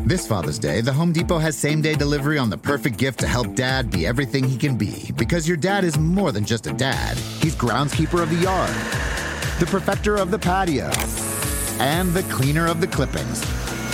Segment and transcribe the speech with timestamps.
[0.00, 3.26] This Father's Day, the Home Depot has same day delivery on the perfect gift to
[3.26, 5.12] help dad be everything he can be.
[5.16, 8.74] Because your dad is more than just a dad, he's groundskeeper of the yard,
[9.60, 10.90] the perfecter of the patio,
[11.78, 13.61] and the cleaner of the clippings.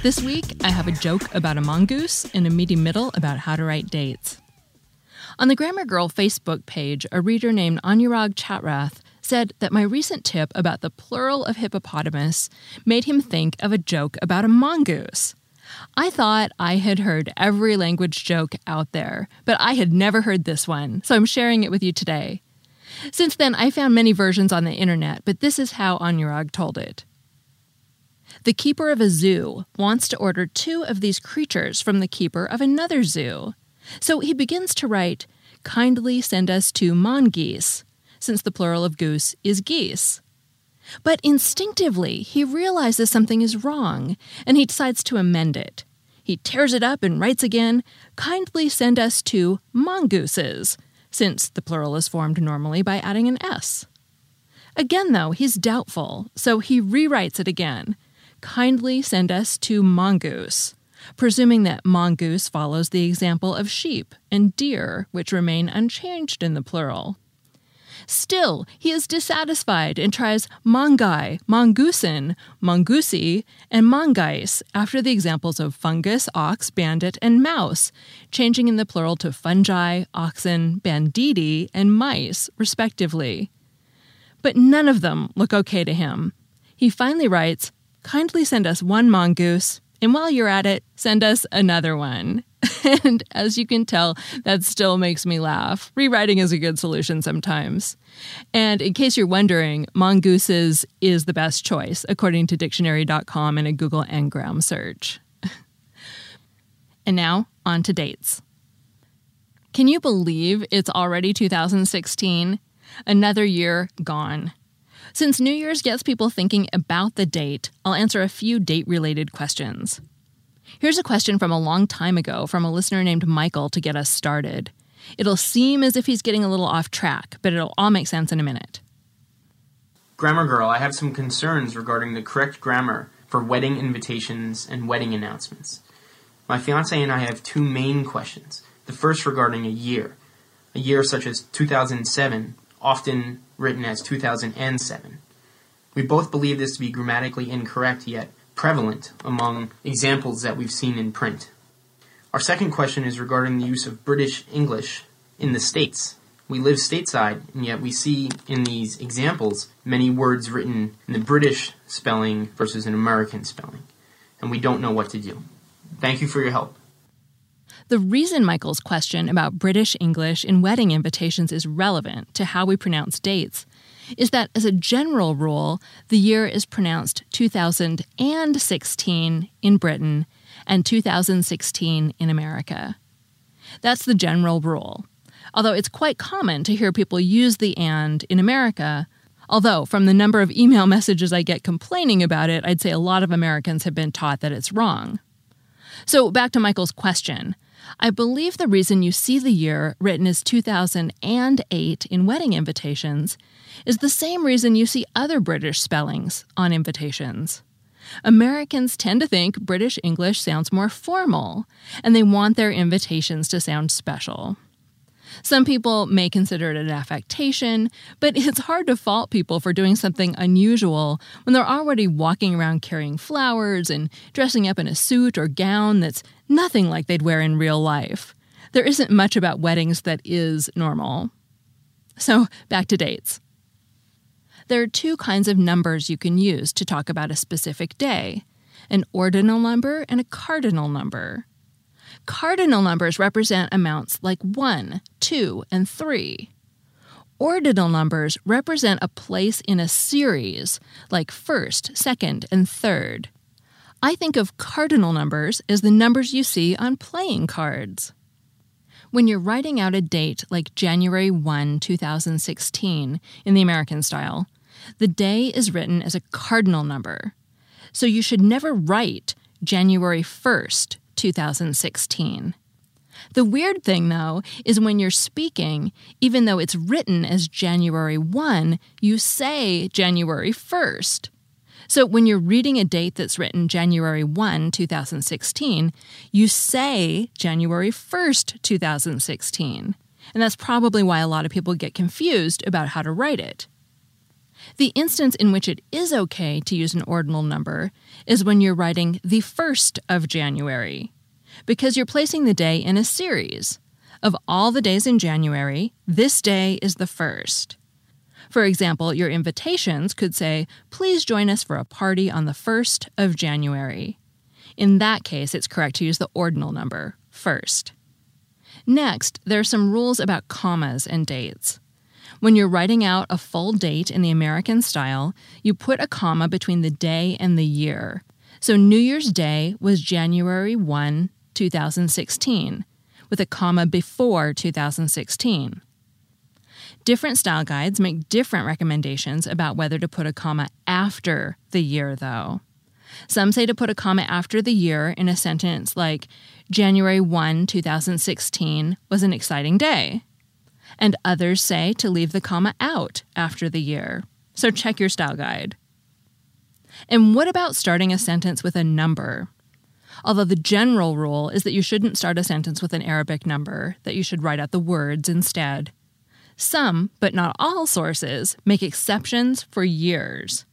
[0.00, 3.56] This week, I have a joke about a mongoose and a meaty middle about how
[3.56, 4.40] to write dates.
[5.40, 10.24] On the Grammar Girl Facebook page, a reader named Anurag Chatrath said that my recent
[10.24, 12.48] tip about the plural of hippopotamus
[12.86, 15.34] made him think of a joke about a mongoose.
[15.96, 20.44] I thought I had heard every language joke out there, but I had never heard
[20.44, 22.40] this one, so I'm sharing it with you today.
[23.10, 26.78] Since then, I found many versions on the internet, but this is how Anurag told
[26.78, 27.04] it.
[28.48, 32.46] The keeper of a zoo wants to order two of these creatures from the keeper
[32.46, 33.52] of another zoo.
[34.00, 35.26] So he begins to write,
[35.64, 37.84] Kindly send us two mongoose,
[38.18, 40.22] since the plural of goose is geese.
[41.02, 45.84] But instinctively, he realizes something is wrong, and he decides to amend it.
[46.24, 47.84] He tears it up and writes again,
[48.16, 50.78] Kindly send us two mongooses,
[51.10, 53.84] since the plural is formed normally by adding an S.
[54.74, 57.94] Again, though, he's doubtful, so he rewrites it again
[58.40, 60.74] kindly send us to mongoose,
[61.16, 66.62] presuming that mongoose follows the example of sheep and deer, which remain unchanged in the
[66.62, 67.16] plural.
[68.06, 75.74] Still, he is dissatisfied and tries mongai, mongoosin, mongoosey, and mongais after the examples of
[75.74, 77.92] fungus, ox, bandit, and mouse,
[78.30, 83.50] changing in the plural to fungi, oxen, banditti, and mice, respectively.
[84.40, 86.32] But none of them look okay to him.
[86.76, 87.72] He finally writes,
[88.02, 92.44] kindly send us one mongoose, and while you're at it, send us another one.
[93.04, 95.92] and as you can tell, that still makes me laugh.
[95.94, 97.96] Rewriting is a good solution sometimes.
[98.52, 103.72] And in case you're wondering, mongooses is the best choice, according to dictionary.com and a
[103.72, 105.20] Google Ngram search.
[107.06, 108.42] and now, on to dates.
[109.72, 112.58] Can you believe it's already 2016?
[113.06, 114.52] Another year gone.
[115.12, 119.32] Since New Year's gets people thinking about the date, I'll answer a few date related
[119.32, 120.00] questions.
[120.78, 123.96] Here's a question from a long time ago from a listener named Michael to get
[123.96, 124.70] us started.
[125.16, 128.32] It'll seem as if he's getting a little off track, but it'll all make sense
[128.32, 128.80] in a minute.
[130.16, 135.14] Grammar Girl, I have some concerns regarding the correct grammar for wedding invitations and wedding
[135.14, 135.80] announcements.
[136.48, 138.62] My fiance and I have two main questions.
[138.86, 140.16] The first regarding a year.
[140.74, 145.18] A year such as 2007 often written as 2007.
[145.94, 150.96] We both believe this to be grammatically incorrect, yet prevalent among examples that we've seen
[150.96, 151.50] in print.
[152.32, 155.04] Our second question is regarding the use of British English
[155.38, 156.16] in the States.
[156.48, 161.20] We live stateside, and yet we see in these examples many words written in the
[161.20, 163.82] British spelling versus an American spelling,
[164.40, 165.42] and we don't know what to do.
[166.00, 166.76] Thank you for your help.
[167.88, 172.76] The reason Michael's question about British English in wedding invitations is relevant to how we
[172.76, 173.64] pronounce dates
[174.18, 180.26] is that, as a general rule, the year is pronounced 2016 in Britain
[180.66, 182.96] and 2016 in America.
[183.80, 185.06] That's the general rule.
[185.54, 189.08] Although it's quite common to hear people use the and in America,
[189.48, 192.98] although from the number of email messages I get complaining about it, I'd say a
[192.98, 195.20] lot of Americans have been taught that it's wrong.
[196.04, 197.56] So, back to Michael's question
[198.00, 203.38] I believe the reason you see the year written as 2008 in wedding invitations
[203.86, 207.62] is the same reason you see other British spellings on invitations.
[208.24, 211.66] Americans tend to think British English sounds more formal,
[212.02, 214.56] and they want their invitations to sound special.
[215.42, 217.90] Some people may consider it an affectation,
[218.20, 222.82] but it's hard to fault people for doing something unusual when they're already walking around
[222.82, 227.40] carrying flowers and dressing up in a suit or gown that's nothing like they'd wear
[227.40, 228.34] in real life.
[228.72, 231.30] There isn't much about weddings that is normal.
[232.16, 233.40] So, back to dates.
[234.68, 238.44] There are two kinds of numbers you can use to talk about a specific day
[238.90, 241.44] an ordinal number and a cardinal number.
[242.26, 246.50] Cardinal numbers represent amounts like 1, 2, and 3.
[247.38, 250.80] Ordinal numbers represent a place in a series,
[251.10, 253.28] like first, second, and third.
[254.02, 258.12] I think of cardinal numbers as the numbers you see on playing cards.
[259.10, 264.46] When you're writing out a date like January 1, 2016, in the American style,
[264.98, 267.34] the day is written as a cardinal number.
[267.92, 272.54] So you should never write January 1st, 2016.
[273.34, 278.78] The weird thing, though, is when you're speaking, even though it's written as January 1,
[279.00, 281.28] you say January 1st.
[281.88, 285.92] So when you're reading a date that's written January 1, 2016,
[286.30, 289.96] you say January 1st, 2016.
[290.34, 293.66] And that's probably why a lot of people get confused about how to write it.
[294.76, 297.90] The instance in which it is okay to use an ordinal number
[298.26, 301.12] is when you're writing the 1st of January,
[301.66, 303.78] because you're placing the day in a series.
[304.22, 307.76] Of all the days in January, this day is the 1st.
[308.50, 313.08] For example, your invitations could say, Please join us for a party on the 1st
[313.16, 314.18] of January.
[314.76, 317.92] In that case, it's correct to use the ordinal number, first.
[318.86, 321.80] Next, there are some rules about commas and dates.
[322.40, 326.46] When you're writing out a full date in the American style, you put a comma
[326.46, 328.22] between the day and the year.
[328.60, 332.84] So New Year's Day was January 1, 2016,
[333.28, 335.82] with a comma before 2016.
[337.04, 342.14] Different style guides make different recommendations about whether to put a comma after the year,
[342.14, 342.60] though.
[343.26, 346.28] Some say to put a comma after the year in a sentence like,
[346.70, 350.22] January 1, 2016 was an exciting day
[350.98, 354.24] and others say to leave the comma out after the year.
[354.54, 355.76] So check your style guide.
[357.08, 359.48] And what about starting a sentence with a number?
[360.24, 363.96] Although the general rule is that you shouldn't start a sentence with an Arabic number,
[364.02, 365.92] that you should write out the words instead.
[366.56, 370.64] Some, but not all sources, make exceptions for years.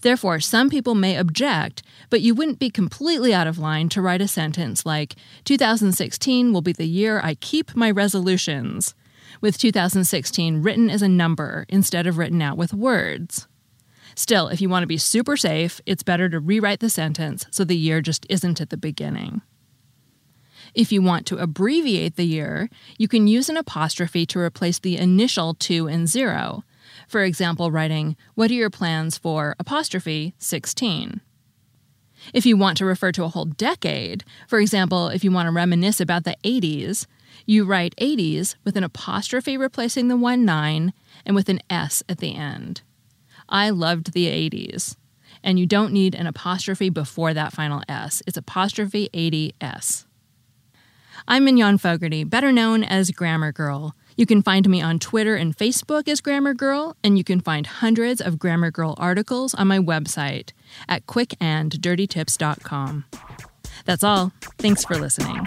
[0.00, 4.20] Therefore, some people may object, but you wouldn't be completely out of line to write
[4.20, 5.14] a sentence like
[5.44, 8.94] 2016 will be the year I keep my resolutions,
[9.40, 13.46] with 2016 written as a number instead of written out with words.
[14.14, 17.64] Still, if you want to be super safe, it's better to rewrite the sentence so
[17.64, 19.42] the year just isn't at the beginning.
[20.74, 24.96] If you want to abbreviate the year, you can use an apostrophe to replace the
[24.96, 26.64] initial 2 and 0.
[27.08, 31.20] For example, writing, What are your plans for apostrophe 16?
[32.32, 35.52] If you want to refer to a whole decade, for example, if you want to
[35.52, 37.06] reminisce about the 80s,
[37.46, 40.92] you write 80s with an apostrophe replacing the 1 9
[41.26, 42.82] and with an S at the end.
[43.48, 44.96] I loved the 80s.
[45.42, 48.22] And you don't need an apostrophe before that final S.
[48.26, 50.06] It's apostrophe 80S.
[51.28, 53.94] I'm Mignon Fogarty, better known as Grammar Girl.
[54.16, 57.66] You can find me on Twitter and Facebook as Grammar Girl, and you can find
[57.66, 60.50] hundreds of Grammar Girl articles on my website
[60.88, 63.04] at quickanddirtytips.com.
[63.84, 64.32] That's all.
[64.58, 65.46] Thanks for listening.